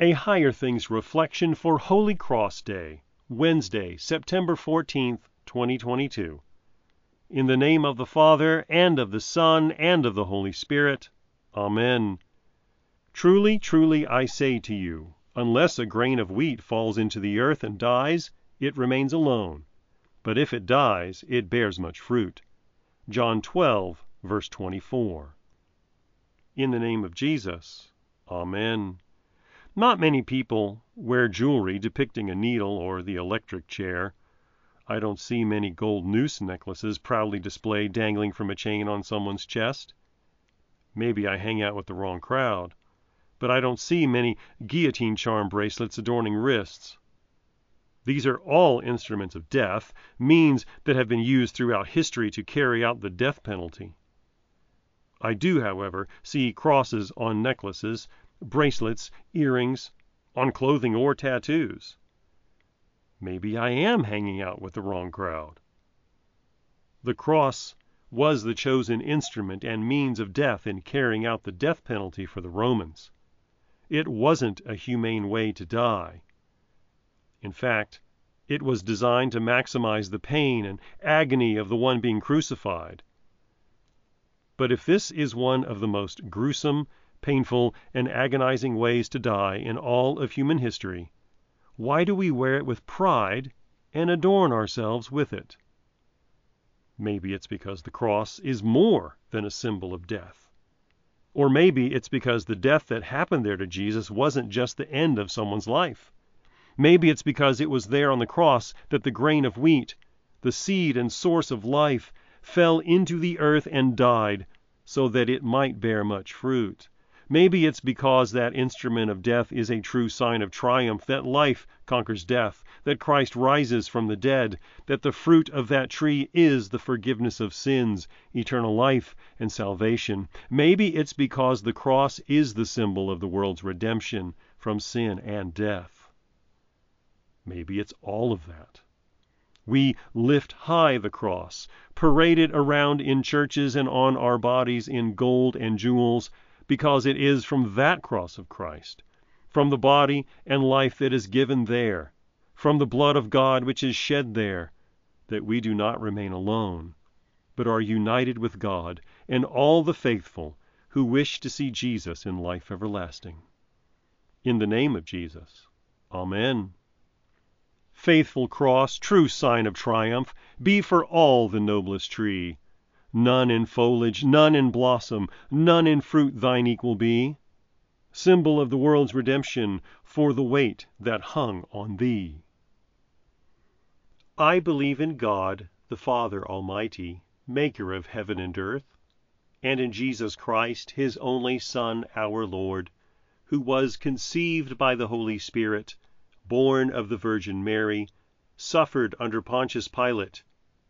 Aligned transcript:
A 0.00 0.12
Higher 0.12 0.52
Things 0.52 0.90
Reflection 0.90 1.56
for 1.56 1.76
Holy 1.76 2.14
Cross 2.14 2.62
Day, 2.62 3.02
Wednesday, 3.28 3.96
September 3.96 4.54
14th, 4.54 5.22
2022. 5.44 6.40
In 7.30 7.46
the 7.48 7.56
name 7.56 7.84
of 7.84 7.96
the 7.96 8.06
Father, 8.06 8.64
and 8.68 9.00
of 9.00 9.10
the 9.10 9.18
Son, 9.18 9.72
and 9.72 10.06
of 10.06 10.14
the 10.14 10.26
Holy 10.26 10.52
Spirit. 10.52 11.10
Amen. 11.56 12.20
Truly, 13.12 13.58
truly, 13.58 14.06
I 14.06 14.26
say 14.26 14.60
to 14.60 14.72
you, 14.72 15.14
unless 15.34 15.80
a 15.80 15.84
grain 15.84 16.20
of 16.20 16.30
wheat 16.30 16.62
falls 16.62 16.96
into 16.96 17.18
the 17.18 17.40
earth 17.40 17.64
and 17.64 17.76
dies, 17.76 18.30
it 18.60 18.76
remains 18.76 19.12
alone; 19.12 19.64
but 20.22 20.38
if 20.38 20.52
it 20.52 20.64
dies, 20.64 21.24
it 21.26 21.50
bears 21.50 21.80
much 21.80 21.98
fruit. 21.98 22.40
John 23.08 23.42
12, 23.42 24.04
verse 24.22 24.48
24. 24.48 25.34
In 26.54 26.70
the 26.70 26.78
name 26.78 27.02
of 27.02 27.16
Jesus. 27.16 27.90
Amen. 28.28 29.00
Not 29.78 30.00
many 30.00 30.22
people 30.22 30.82
wear 30.96 31.28
jewelry 31.28 31.78
depicting 31.78 32.28
a 32.28 32.34
needle 32.34 32.76
or 32.76 33.00
the 33.00 33.14
electric 33.14 33.68
chair. 33.68 34.12
I 34.88 34.98
don't 34.98 35.20
see 35.20 35.44
many 35.44 35.70
gold 35.70 36.04
noose 36.04 36.40
necklaces 36.40 36.98
proudly 36.98 37.38
displayed 37.38 37.92
dangling 37.92 38.32
from 38.32 38.50
a 38.50 38.56
chain 38.56 38.88
on 38.88 39.04
someone's 39.04 39.46
chest. 39.46 39.94
Maybe 40.96 41.28
I 41.28 41.36
hang 41.36 41.62
out 41.62 41.76
with 41.76 41.86
the 41.86 41.94
wrong 41.94 42.18
crowd, 42.20 42.74
but 43.38 43.52
I 43.52 43.60
don't 43.60 43.78
see 43.78 44.04
many 44.04 44.36
guillotine 44.66 45.14
charm 45.14 45.48
bracelets 45.48 45.96
adorning 45.96 46.34
wrists. 46.34 46.98
These 48.04 48.26
are 48.26 48.38
all 48.38 48.80
instruments 48.80 49.36
of 49.36 49.48
death, 49.48 49.94
means 50.18 50.66
that 50.82 50.96
have 50.96 51.06
been 51.06 51.20
used 51.20 51.54
throughout 51.54 51.86
history 51.86 52.32
to 52.32 52.42
carry 52.42 52.84
out 52.84 53.00
the 53.00 53.10
death 53.10 53.44
penalty. 53.44 53.94
I 55.20 55.34
do, 55.34 55.60
however, 55.60 56.08
see 56.24 56.52
crosses 56.52 57.12
on 57.16 57.42
necklaces, 57.42 58.08
bracelets, 58.40 59.10
earrings, 59.34 59.90
on 60.36 60.52
clothing 60.52 60.94
or 60.94 61.14
tattoos. 61.14 61.96
Maybe 63.20 63.56
I 63.56 63.70
am 63.70 64.04
hanging 64.04 64.40
out 64.40 64.62
with 64.62 64.74
the 64.74 64.82
wrong 64.82 65.10
crowd. 65.10 65.58
The 67.02 67.14
cross 67.14 67.74
was 68.10 68.42
the 68.42 68.54
chosen 68.54 69.00
instrument 69.00 69.64
and 69.64 69.86
means 69.86 70.20
of 70.20 70.32
death 70.32 70.66
in 70.66 70.82
carrying 70.82 71.26
out 71.26 71.42
the 71.42 71.52
death 71.52 71.84
penalty 71.84 72.24
for 72.24 72.40
the 72.40 72.50
Romans. 72.50 73.10
It 73.88 74.06
wasn't 74.06 74.60
a 74.64 74.74
humane 74.74 75.28
way 75.28 75.52
to 75.52 75.66
die. 75.66 76.22
In 77.42 77.52
fact, 77.52 78.00
it 78.46 78.62
was 78.62 78.82
designed 78.82 79.32
to 79.32 79.40
maximize 79.40 80.10
the 80.10 80.18
pain 80.18 80.64
and 80.64 80.80
agony 81.02 81.56
of 81.56 81.68
the 81.68 81.76
one 81.76 82.00
being 82.00 82.20
crucified. 82.20 83.02
But 84.56 84.72
if 84.72 84.86
this 84.86 85.10
is 85.10 85.34
one 85.34 85.64
of 85.64 85.80
the 85.80 85.88
most 85.88 86.30
gruesome 86.30 86.88
painful, 87.20 87.74
and 87.92 88.08
agonizing 88.08 88.76
ways 88.76 89.08
to 89.08 89.18
die 89.18 89.56
in 89.56 89.76
all 89.76 90.18
of 90.18 90.32
human 90.32 90.58
history, 90.58 91.10
why 91.76 92.04
do 92.04 92.14
we 92.14 92.30
wear 92.30 92.56
it 92.56 92.66
with 92.66 92.86
pride 92.86 93.52
and 93.94 94.10
adorn 94.10 94.52
ourselves 94.52 95.10
with 95.10 95.32
it? 95.32 95.56
Maybe 96.98 97.32
it's 97.32 97.46
because 97.46 97.82
the 97.82 97.90
cross 97.90 98.38
is 98.40 98.62
more 98.62 99.16
than 99.30 99.44
a 99.44 99.50
symbol 99.50 99.94
of 99.94 100.06
death. 100.06 100.50
Or 101.34 101.48
maybe 101.48 101.94
it's 101.94 102.08
because 102.08 102.44
the 102.44 102.56
death 102.56 102.88
that 102.88 103.04
happened 103.04 103.46
there 103.46 103.56
to 103.56 103.66
Jesus 103.66 104.10
wasn't 104.10 104.48
just 104.48 104.76
the 104.76 104.90
end 104.90 105.18
of 105.18 105.30
someone's 105.30 105.68
life. 105.68 106.10
Maybe 106.76 107.10
it's 107.10 107.22
because 107.22 107.60
it 107.60 107.70
was 107.70 107.86
there 107.86 108.10
on 108.10 108.18
the 108.18 108.26
cross 108.26 108.74
that 108.88 109.04
the 109.04 109.12
grain 109.12 109.44
of 109.44 109.56
wheat, 109.56 109.94
the 110.40 110.50
seed 110.50 110.96
and 110.96 111.12
source 111.12 111.50
of 111.50 111.64
life, 111.64 112.12
fell 112.42 112.80
into 112.80 113.18
the 113.18 113.38
earth 113.38 113.68
and 113.70 113.96
died, 113.96 114.46
so 114.84 115.08
that 115.08 115.28
it 115.28 115.44
might 115.44 115.78
bear 115.78 116.02
much 116.02 116.32
fruit. 116.32 116.88
Maybe 117.30 117.66
it's 117.66 117.80
because 117.80 118.32
that 118.32 118.56
instrument 118.56 119.10
of 119.10 119.20
death 119.20 119.52
is 119.52 119.70
a 119.70 119.82
true 119.82 120.08
sign 120.08 120.40
of 120.40 120.50
triumph 120.50 121.04
that 121.04 121.26
life 121.26 121.66
conquers 121.84 122.24
death, 122.24 122.64
that 122.84 123.00
Christ 123.00 123.36
rises 123.36 123.86
from 123.86 124.06
the 124.06 124.16
dead, 124.16 124.58
that 124.86 125.02
the 125.02 125.12
fruit 125.12 125.50
of 125.50 125.68
that 125.68 125.90
tree 125.90 126.30
is 126.32 126.70
the 126.70 126.78
forgiveness 126.78 127.38
of 127.38 127.52
sins, 127.52 128.08
eternal 128.34 128.74
life, 128.74 129.14
and 129.38 129.52
salvation. 129.52 130.26
Maybe 130.48 130.96
it's 130.96 131.12
because 131.12 131.62
the 131.62 131.74
cross 131.74 132.18
is 132.28 132.54
the 132.54 132.64
symbol 132.64 133.10
of 133.10 133.20
the 133.20 133.28
world's 133.28 133.62
redemption 133.62 134.34
from 134.56 134.80
sin 134.80 135.18
and 135.18 135.52
death. 135.52 136.08
Maybe 137.44 137.78
it's 137.78 137.92
all 138.00 138.32
of 138.32 138.46
that. 138.46 138.80
We 139.66 139.96
lift 140.14 140.52
high 140.52 140.96
the 140.96 141.10
cross, 141.10 141.68
parade 141.94 142.38
it 142.38 142.52
around 142.54 143.02
in 143.02 143.22
churches 143.22 143.76
and 143.76 143.86
on 143.86 144.16
our 144.16 144.38
bodies 144.38 144.88
in 144.88 145.14
gold 145.14 145.56
and 145.56 145.78
jewels 145.78 146.30
because 146.68 147.06
it 147.06 147.16
is 147.16 147.44
from 147.44 147.74
that 147.74 148.02
cross 148.02 148.38
of 148.38 148.48
Christ, 148.48 149.02
from 149.48 149.70
the 149.70 149.78
body 149.78 150.26
and 150.46 150.62
life 150.62 150.98
that 150.98 151.12
is 151.12 151.26
given 151.26 151.64
there, 151.64 152.12
from 152.54 152.78
the 152.78 152.86
blood 152.86 153.16
of 153.16 153.30
God 153.30 153.64
which 153.64 153.82
is 153.82 153.96
shed 153.96 154.34
there, 154.34 154.70
that 155.28 155.44
we 155.44 155.60
do 155.60 155.74
not 155.74 156.00
remain 156.00 156.30
alone, 156.30 156.94
but 157.56 157.66
are 157.66 157.80
united 157.80 158.38
with 158.38 158.58
God 158.58 159.00
and 159.28 159.44
all 159.44 159.82
the 159.82 159.94
faithful 159.94 160.56
who 160.90 161.04
wish 161.04 161.40
to 161.40 161.50
see 161.50 161.70
Jesus 161.70 162.26
in 162.26 162.38
life 162.38 162.70
everlasting. 162.70 163.42
In 164.44 164.58
the 164.58 164.66
name 164.66 164.94
of 164.94 165.04
Jesus. 165.04 165.66
Amen. 166.12 166.74
Faithful 167.92 168.46
cross, 168.46 168.98
true 168.98 169.26
sign 169.26 169.66
of 169.66 169.74
triumph, 169.74 170.34
be 170.62 170.80
for 170.80 171.04
all 171.04 171.48
the 171.48 171.60
noblest 171.60 172.12
tree 172.12 172.58
None 173.10 173.50
in 173.50 173.64
foliage, 173.64 174.22
none 174.22 174.54
in 174.54 174.70
blossom, 174.70 175.30
none 175.50 175.86
in 175.86 176.02
fruit 176.02 176.38
thine 176.38 176.66
equal 176.66 176.94
be, 176.94 177.38
Symbol 178.12 178.60
of 178.60 178.68
the 178.68 178.76
world's 178.76 179.14
redemption 179.14 179.80
for 180.04 180.34
the 180.34 180.42
weight 180.42 180.84
that 181.00 181.22
hung 181.32 181.64
on 181.72 181.96
thee. 181.96 182.42
I 184.36 184.60
believe 184.60 185.00
in 185.00 185.16
God, 185.16 185.70
the 185.88 185.96
Father 185.96 186.46
Almighty, 186.46 187.22
maker 187.46 187.94
of 187.94 188.08
heaven 188.08 188.38
and 188.38 188.58
earth, 188.58 188.94
and 189.62 189.80
in 189.80 189.90
Jesus 189.90 190.36
Christ, 190.36 190.90
his 190.90 191.16
only 191.16 191.58
Son, 191.58 192.04
our 192.14 192.44
Lord, 192.44 192.90
who 193.44 193.58
was 193.58 193.96
conceived 193.96 194.76
by 194.76 194.94
the 194.94 195.08
Holy 195.08 195.38
Spirit, 195.38 195.96
born 196.46 196.90
of 196.90 197.08
the 197.08 197.16
Virgin 197.16 197.64
Mary, 197.64 198.06
suffered 198.58 199.14
under 199.18 199.40
Pontius 199.40 199.88
Pilate 199.88 200.42